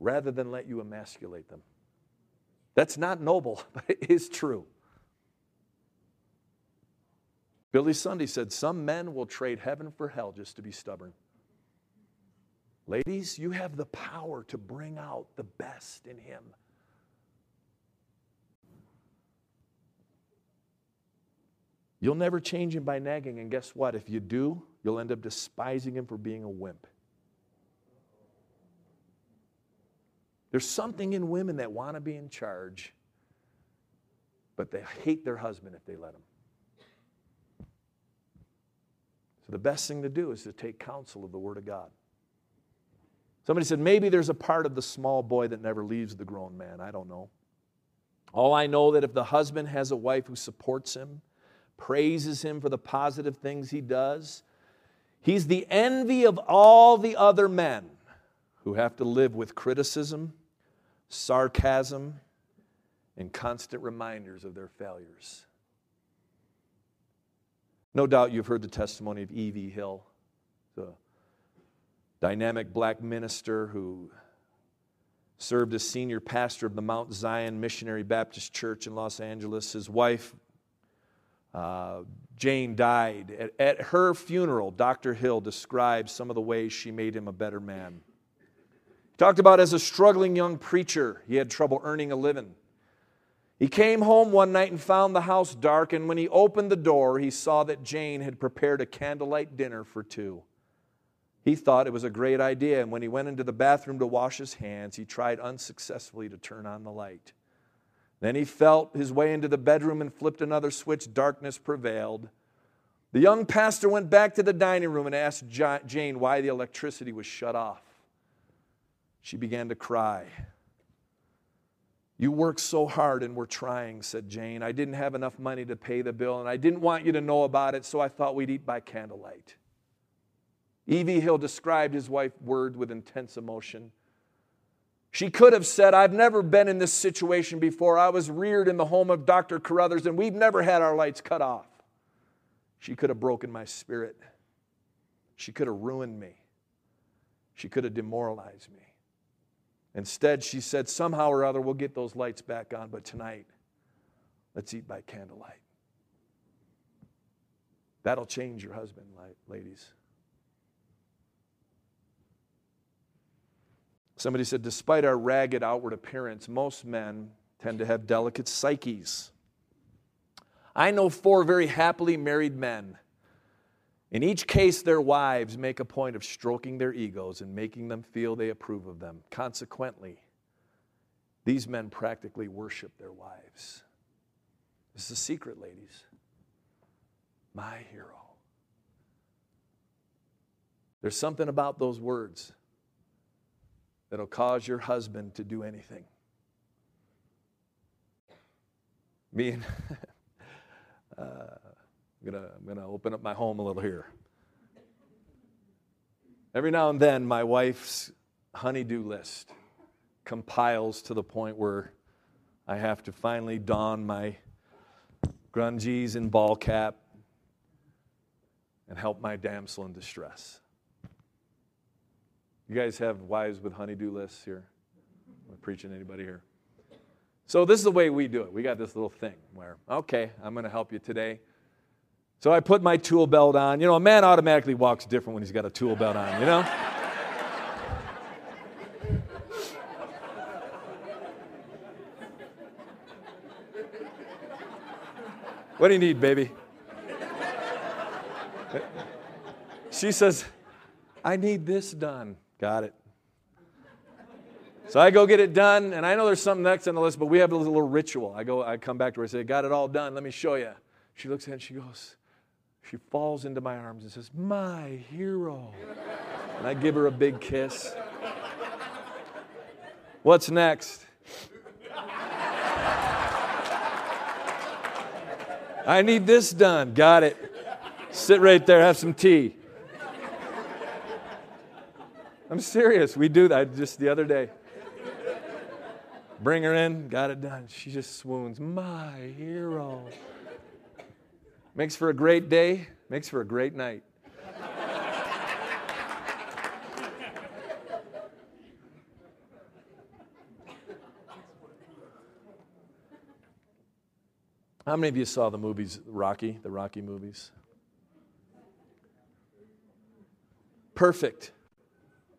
[0.00, 1.62] rather than let you emasculate them.
[2.74, 4.66] That's not noble, but it is true.
[7.72, 11.12] Billy Sunday said, Some men will trade heaven for hell just to be stubborn.
[12.86, 16.42] Ladies, you have the power to bring out the best in him.
[22.06, 23.94] You'll never change him by nagging, and guess what?
[23.94, 26.86] If you do, you'll end up despising him for being a wimp.
[30.52, 32.94] There's something in women that want to be in charge
[34.56, 36.22] but they hate their husband if they let them.
[39.46, 41.90] So the best thing to do is to take counsel of the Word of God.
[43.46, 46.56] Somebody said, maybe there's a part of the small boy that never leaves the grown
[46.56, 46.80] man.
[46.80, 47.28] I don't know.
[48.32, 51.20] All I know that if the husband has a wife who supports him,
[51.76, 54.42] praises him for the positive things he does,
[55.20, 57.88] he's the envy of all the other men
[58.64, 60.32] who have to live with criticism,
[61.08, 62.20] sarcasm,
[63.16, 65.46] and constant reminders of their failures.
[67.94, 69.70] No doubt you've heard the testimony of E.V.
[69.70, 70.02] Hill,
[70.74, 70.88] the
[72.20, 74.10] dynamic black minister who
[75.38, 79.72] served as senior pastor of the Mount Zion Missionary Baptist Church in Los Angeles.
[79.72, 80.34] His wife,
[81.56, 82.02] uh,
[82.36, 83.34] Jane, died.
[83.38, 85.14] At, at her funeral, Dr.
[85.14, 88.02] Hill described some of the ways she made him a better man.
[88.38, 92.54] He talked about as a struggling young preacher, he had trouble earning a living.
[93.58, 96.76] He came home one night and found the house dark, and when he opened the
[96.76, 100.42] door, he saw that Jane had prepared a candlelight dinner for two.
[101.42, 104.06] He thought it was a great idea, and when he went into the bathroom to
[104.06, 107.32] wash his hands, he tried unsuccessfully to turn on the light.
[108.20, 111.12] Then he felt his way into the bedroom and flipped another switch.
[111.12, 112.28] Darkness prevailed.
[113.12, 117.12] The young pastor went back to the dining room and asked Jane why the electricity
[117.12, 117.82] was shut off.
[119.22, 120.26] She began to cry.
[122.18, 124.62] You work so hard and we're trying, said Jane.
[124.62, 127.20] I didn't have enough money to pay the bill and I didn't want you to
[127.20, 129.56] know about it, so I thought we'd eat by candlelight.
[130.86, 131.20] E.V.
[131.20, 133.92] Hill described his wife's word with intense emotion.
[135.10, 137.98] She could have said, I've never been in this situation before.
[137.98, 139.58] I was reared in the home of Dr.
[139.58, 141.66] Carruthers and we've never had our lights cut off.
[142.78, 144.16] She could have broken my spirit.
[145.36, 146.42] She could have ruined me.
[147.54, 148.82] She could have demoralized me.
[149.94, 153.46] Instead, she said, somehow or other, we'll get those lights back on, but tonight,
[154.54, 155.60] let's eat by candlelight.
[158.02, 159.06] That'll change your husband,
[159.48, 159.86] ladies.
[164.16, 169.30] Somebody said, despite our ragged outward appearance, most men tend to have delicate psyches.
[170.74, 172.98] I know four very happily married men
[174.10, 178.02] in each case, their wives make a point of stroking their egos and making them
[178.02, 179.22] feel they approve of them.
[179.30, 180.20] Consequently,
[181.44, 183.82] these men practically worship their wives.
[184.94, 186.04] This is a secret, ladies.
[187.52, 188.06] My hero.
[191.02, 192.52] There's something about those words
[194.16, 196.02] that'll cause your husband to do anything.
[199.30, 199.62] Me and.
[201.18, 204.06] uh, I'm gonna, I'm gonna open up my home a little here.
[206.54, 208.10] Every now and then, my wife's
[208.54, 209.52] honeydew list
[210.24, 211.92] compiles to the point where
[212.66, 214.38] I have to finally don my
[215.52, 216.96] grungies and ball cap
[218.88, 220.60] and help my damsel in distress.
[222.68, 224.64] You guys have wives with honeydew lists here?
[225.48, 226.42] Am I preaching anybody here?
[227.46, 228.52] So this is the way we do it.
[228.52, 231.38] We got this little thing where, okay, I'm going to help you today.
[232.40, 233.80] So I put my tool belt on.
[233.80, 236.46] You know, a man automatically walks different when he's got a tool belt on, you
[236.46, 236.62] know?
[245.78, 246.50] what do you need, baby?
[249.92, 250.44] She says,
[251.24, 252.36] I need this done.
[252.58, 252.94] Got it.
[254.88, 257.18] So I go get it done, and I know there's something next on the list,
[257.18, 258.32] but we have a little ritual.
[258.36, 260.14] I go, I come back to her, I say, Got it all done.
[260.14, 260.70] Let me show you.
[261.14, 262.14] She looks at it and she goes,
[262.88, 265.74] she falls into my arms and says, My hero.
[266.58, 267.94] And I give her a big kiss.
[270.22, 271.04] What's next?
[275.86, 276.94] I need this done.
[276.94, 277.36] Got it.
[278.10, 279.56] Sit right there, have some tea.
[282.50, 283.16] I'm serious.
[283.16, 284.50] We do that just the other day.
[286.40, 287.66] Bring her in, got it done.
[287.68, 288.60] She just swoons.
[288.60, 290.04] My hero.
[291.74, 294.02] Makes for a great day, makes for a great night.
[304.86, 307.50] How many of you saw the movies Rocky, the Rocky movies?
[310.94, 311.50] Perfect.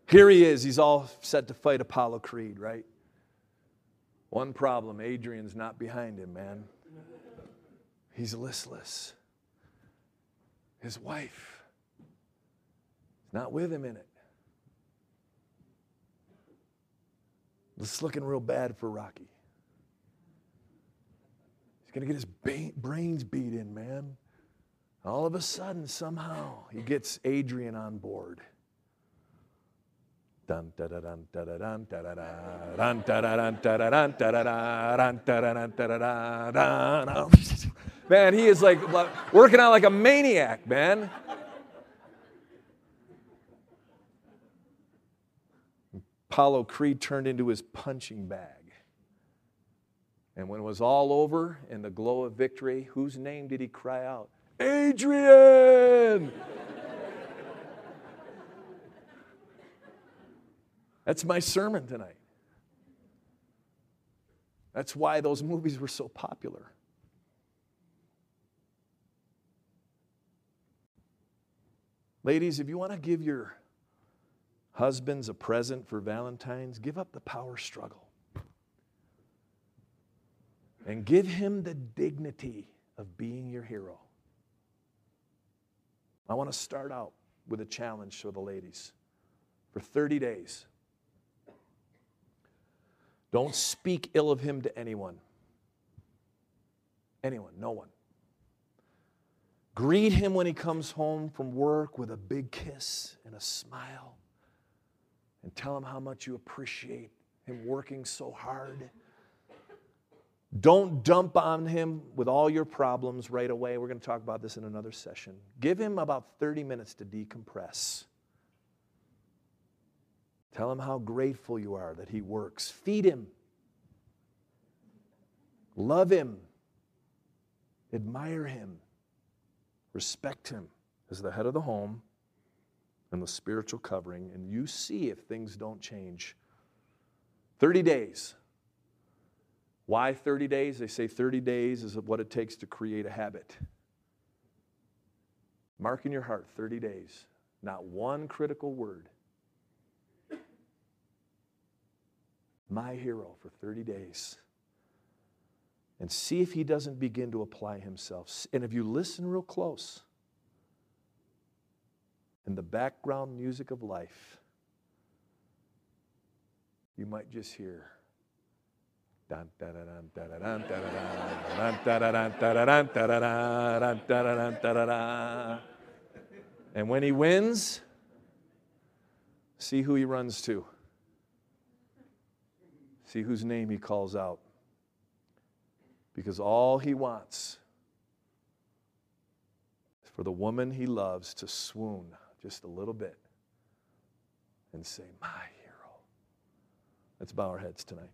[0.08, 0.64] Here he is.
[0.64, 2.86] He's all set to fight Apollo Creed, right?
[4.30, 6.64] One problem Adrian's not behind him, man.
[8.14, 9.14] He's listless
[10.80, 11.62] his wife
[13.26, 14.08] is not with him in it.
[17.80, 19.30] It's looking real bad for Rocky.
[21.84, 24.18] He's going to get his ba- brains beat in, man.
[25.05, 28.41] All of a sudden, somehow, he gets Adrian on board.
[38.10, 38.80] Man, he is like
[39.34, 41.10] working out like a maniac, man.
[46.30, 48.58] Apollo Creed turned into his punching bag.
[50.36, 53.68] And when it was all over in the glow of victory, whose name did he
[53.68, 54.30] cry out?
[54.60, 56.32] Adrian!
[61.08, 62.18] That's my sermon tonight.
[64.74, 66.74] That's why those movies were so popular.
[72.26, 73.55] Ladies, if you want to give your
[74.74, 78.10] husbands a present for Valentine's, give up the power struggle.
[80.86, 83.97] And give him the dignity of being your hero.
[86.28, 87.14] I want to start out
[87.47, 88.91] with a challenge for the ladies
[89.72, 90.66] for 30 days.
[93.32, 95.17] Don't speak ill of him to anyone.
[97.23, 97.89] Anyone, no one.
[99.75, 104.15] Greet him when he comes home from work with a big kiss and a smile.
[105.43, 107.11] And tell him how much you appreciate
[107.45, 108.89] him working so hard.
[110.59, 113.78] Don't dump on him with all your problems right away.
[113.78, 115.36] We're going to talk about this in another session.
[115.59, 118.05] Give him about 30 minutes to decompress.
[120.56, 122.70] Tell him how grateful you are that he works.
[122.70, 123.28] Feed him.
[125.76, 126.38] Love him.
[127.93, 128.80] Admire him.
[129.93, 130.68] Respect him
[131.10, 132.02] as the head of the home
[133.12, 136.36] and the spiritual covering, and you see if things don't change.
[137.60, 138.36] 30 days.
[139.86, 140.80] Why 30 days?
[140.80, 143.58] They say 30 days is what it takes to create a habit.
[145.80, 147.26] Mark in your heart 30 days,
[147.62, 149.08] not one critical word.
[152.70, 154.38] My hero for 30 days.
[155.99, 158.45] And see if he doesn't begin to apply himself.
[158.53, 160.03] And if you listen real close,
[162.47, 164.38] in the background music of life,
[166.95, 167.91] you might just hear.
[176.76, 177.82] And when he wins,
[179.57, 180.65] see who he runs to.
[183.08, 184.39] See whose name he calls out.
[186.14, 187.58] Because all he wants
[190.03, 192.05] is for the woman he loves to swoon
[192.41, 193.18] just a little bit
[194.74, 195.28] and say, My
[195.64, 195.95] hero.
[197.20, 198.10] Let's bow our heads tonight.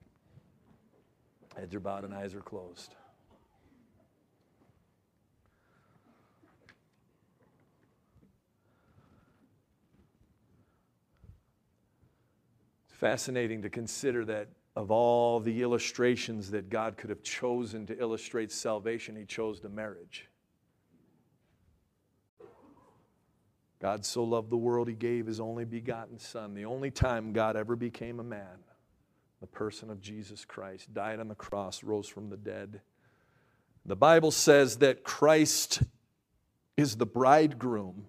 [1.57, 2.93] Heads are bowed and eyes are closed.
[12.85, 17.99] It's fascinating to consider that of all the illustrations that God could have chosen to
[17.99, 20.27] illustrate salvation, He chose the marriage.
[23.79, 26.53] God so loved the world, He gave His only begotten Son.
[26.53, 28.63] The only time God ever became a man,
[29.41, 32.81] the person of Jesus Christ, died on the cross, rose from the dead.
[33.85, 35.83] The Bible says that Christ
[36.77, 38.05] is the bridegroom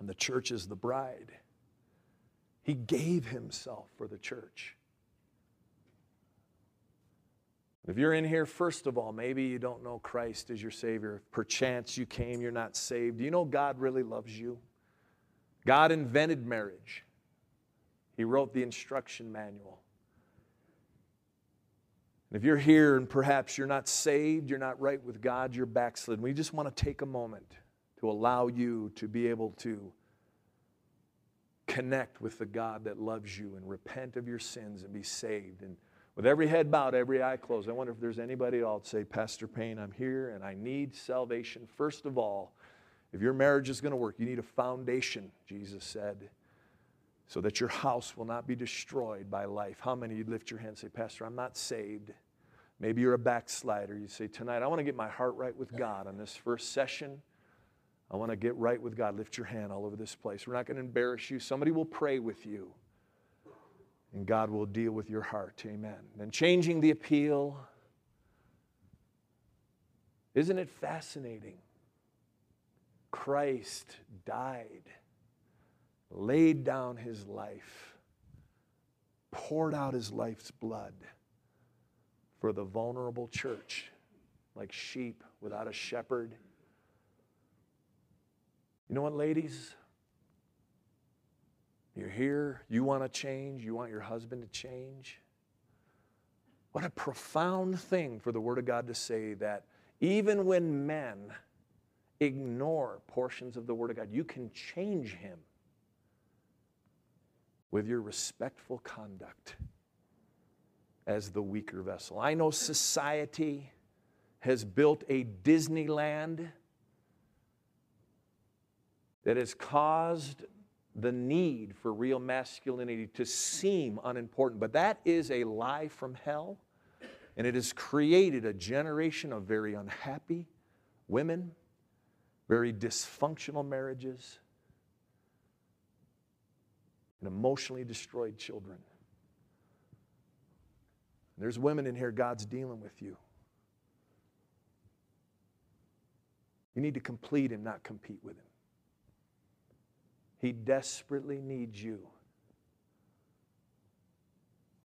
[0.00, 1.32] and the church is the bride.
[2.62, 4.76] He gave Himself for the church.
[7.88, 11.20] If you're in here, first of all, maybe you don't know Christ as your Savior.
[11.32, 13.18] Perchance you came, you're not saved.
[13.18, 14.58] Do you know God really loves you?
[15.66, 17.04] God invented marriage,
[18.16, 19.80] He wrote the instruction manual.
[22.30, 25.66] And if you're here and perhaps you're not saved, you're not right with God, you're
[25.66, 27.56] backslidden, we just want to take a moment
[28.00, 29.92] to allow you to be able to
[31.66, 35.62] connect with the God that loves you and repent of your sins and be saved.
[35.62, 35.76] And
[36.16, 39.48] with every head bowed, every eye closed, I wonder if there's anybody else say, Pastor
[39.48, 41.66] Payne, I'm here and I need salvation.
[41.76, 42.52] First of all,
[43.12, 46.28] if your marriage is going to work, you need a foundation, Jesus said,
[47.26, 49.78] so that your house will not be destroyed by life.
[49.80, 52.12] How many you'd lift your hand and say, Pastor, I'm not saved?
[52.78, 53.96] Maybe you're a backslider.
[53.96, 56.72] You say, Tonight, I want to get my heart right with God on this first
[56.72, 57.22] session.
[58.10, 59.16] I want to get right with God.
[59.16, 60.46] Lift your hand all over this place.
[60.46, 61.38] We're not going to embarrass you.
[61.38, 62.72] Somebody will pray with you
[64.12, 65.62] and God will deal with your heart.
[65.66, 65.98] Amen.
[66.20, 67.56] And changing the appeal.
[70.34, 71.58] Isn't it fascinating?
[73.10, 74.82] Christ died,
[76.10, 77.94] laid down his life,
[79.30, 80.94] poured out his life's blood
[82.40, 83.90] for the vulnerable church
[84.54, 86.34] like sheep without a shepherd.
[88.88, 89.74] You know what, ladies?
[91.94, 95.20] You're here, you want to change, you want your husband to change.
[96.72, 99.64] What a profound thing for the Word of God to say that
[100.00, 101.32] even when men
[102.20, 105.38] ignore portions of the Word of God, you can change him
[107.70, 109.56] with your respectful conduct
[111.06, 112.18] as the weaker vessel.
[112.18, 113.70] I know society
[114.40, 116.48] has built a Disneyland
[119.24, 120.42] that has caused
[120.94, 124.60] the need for real masculinity to seem unimportant.
[124.60, 126.58] But that is a lie from hell,
[127.36, 130.46] and it has created a generation of very unhappy
[131.08, 131.52] women,
[132.48, 134.38] very dysfunctional marriages,
[137.20, 138.78] and emotionally destroyed children.
[141.38, 143.16] There's women in here, God's dealing with you.
[146.74, 148.44] You need to complete Him, not compete with Him.
[150.42, 152.00] He desperately needs you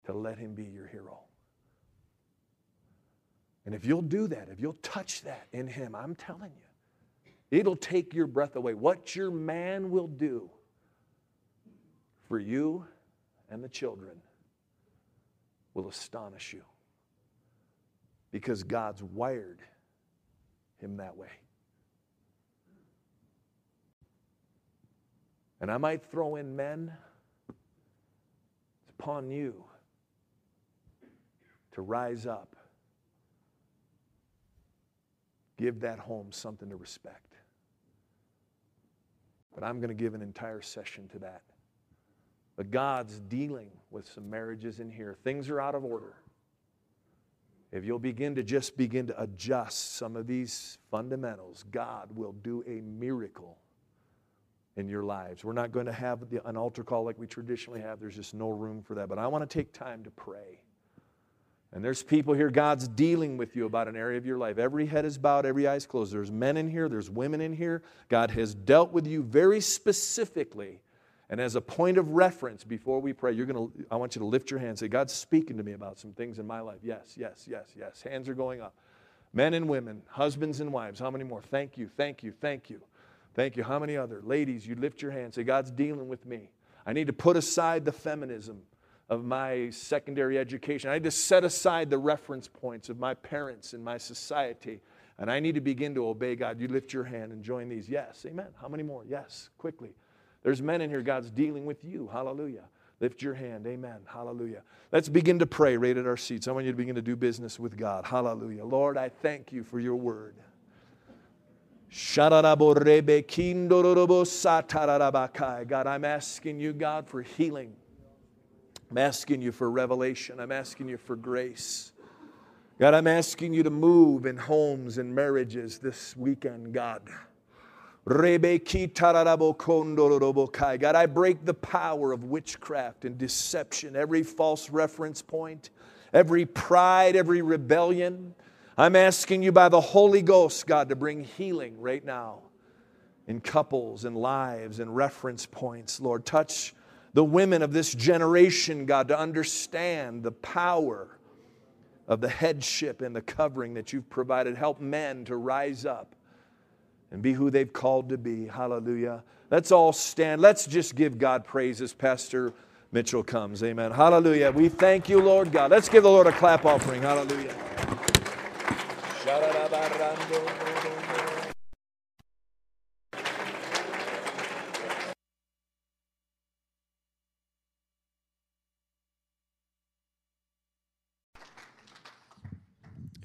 [0.05, 1.21] to let Him be your hero.
[3.65, 7.77] And if you'll do that, if you'll touch that in Him, I'm telling you, it'll
[7.77, 8.75] take your breath away.
[8.75, 10.51] What your man will do
[12.29, 12.85] for you
[13.49, 14.17] and the children
[15.73, 16.63] will astonish you
[18.33, 19.61] because God's wired
[20.79, 21.29] him that way.
[25.65, 26.93] And I might throw in men,
[27.49, 29.65] it's upon you
[31.73, 32.55] to rise up.
[35.57, 37.37] Give that home something to respect.
[39.55, 41.41] But I'm going to give an entire session to that.
[42.57, 45.17] But God's dealing with some marriages in here.
[45.25, 46.17] Things are out of order.
[47.73, 52.62] If you'll begin to just begin to adjust some of these fundamentals, God will do
[52.67, 53.57] a miracle
[54.77, 55.45] in your lives.
[55.45, 58.01] We're not going to have the, an altar call like we traditionally have.
[58.01, 59.09] There's just no room for that.
[59.09, 60.61] But I want to take time to pray.
[61.72, 64.59] And there's people here, God's dealing with you about an area of your life.
[64.59, 66.12] Every head is bowed, every eye is closed.
[66.12, 67.83] There's men in here, there's women in here.
[68.09, 70.81] God has dealt with you very specifically
[71.31, 74.27] and as a point of reference before we pray, you're to I want you to
[74.27, 76.79] lift your hand and say, God's speaking to me about some things in my life.
[76.83, 78.03] Yes, yes, yes, yes.
[78.03, 78.75] Hands are going up.
[79.33, 81.43] Men and women, husbands and wives, how many more?
[81.43, 82.81] Thank you, thank you, thank you.
[83.35, 83.64] Thank you.
[83.64, 84.20] How many other?
[84.22, 85.35] Ladies, you lift your hand.
[85.35, 86.51] Say, God's dealing with me.
[86.87, 88.62] I need to put aside the feminism
[89.09, 90.91] of my secondary education.
[90.91, 94.80] I need to set aside the reference points of my parents and my society.
[95.18, 96.61] And I need to begin to obey God.
[96.61, 97.89] You lift your hand and join these.
[97.89, 98.24] Yes.
[98.26, 98.49] Amen.
[98.61, 99.05] How many more?
[99.07, 99.51] Yes.
[99.59, 99.95] Quickly.
[100.43, 102.09] There's men in here, God's dealing with you.
[102.12, 102.64] Hallelujah.
[103.01, 103.66] Lift your hand.
[103.66, 103.99] Amen.
[104.07, 104.62] Hallelujah.
[104.93, 106.49] Let's begin to pray right at our seats.
[106.49, 108.05] I want you to begin to do business with God.
[108.05, 108.64] Hallelujah.
[108.64, 110.37] Lord, I thank you for your word.
[115.68, 117.72] God, I'm asking you, God, for healing.
[118.90, 120.40] I'm asking you for revelation.
[120.40, 121.92] I'm asking you for grace.
[122.80, 127.03] God, I'm asking you to move in homes and marriages this weekend, God.
[130.80, 135.70] God, I break the power of witchcraft and deception, every false reference point,
[136.12, 138.34] every pride, every rebellion.
[138.77, 142.41] I'm asking you by the Holy Ghost, God, to bring healing right now
[143.27, 146.01] in couples and lives and reference points.
[146.01, 146.75] Lord, touch
[147.12, 151.18] the women of this generation, God, to understand the power
[152.09, 154.57] of the headship and the covering that you've provided.
[154.57, 156.16] Help men to rise up
[157.12, 158.47] and be who they've called to be.
[158.47, 159.22] Hallelujah.
[159.51, 160.43] Let's all stand.
[160.43, 162.53] Let's just give God praise as Pastor
[162.91, 163.62] Mitchell comes.
[163.62, 163.93] Amen.
[163.93, 164.51] Hallelujah.
[164.51, 165.70] We thank you, Lord God.
[165.70, 167.03] Let's give the Lord a clap offering.
[167.03, 167.55] Hallelujah.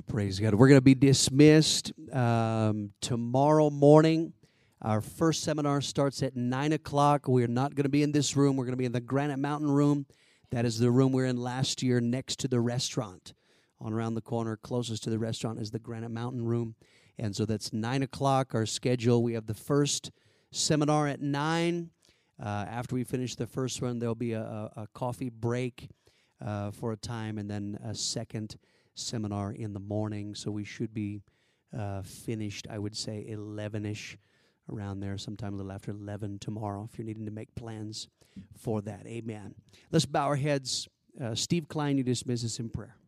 [0.07, 0.55] Praise God.
[0.55, 4.33] We're going to be dismissed um, tomorrow morning.
[4.81, 7.27] Our first seminar starts at 9 o'clock.
[7.27, 8.55] We're not going to be in this room.
[8.55, 10.07] We're going to be in the Granite Mountain room.
[10.49, 13.33] That is the room we are in last year next to the restaurant.
[13.81, 16.75] On around the corner, closest to the restaurant, is the Granite Mountain room.
[17.17, 19.23] And so that's 9 o'clock, our schedule.
[19.23, 20.11] We have the first
[20.51, 21.89] seminar at 9.
[22.41, 24.41] Uh, after we finish the first one, there'll be a,
[24.75, 25.89] a, coffee break
[26.45, 28.55] uh, for a time and then a second
[28.95, 31.21] seminar in the morning, so we should be
[31.77, 34.17] uh, finished, I would say, 11 ish,
[34.71, 38.07] around there, sometime a little after 11 tomorrow, if you're needing to make plans
[38.57, 39.05] for that.
[39.05, 39.55] Amen.
[39.91, 40.87] Let's bow our heads.
[41.21, 42.98] Uh, Steve Klein, you dismiss us in prayer.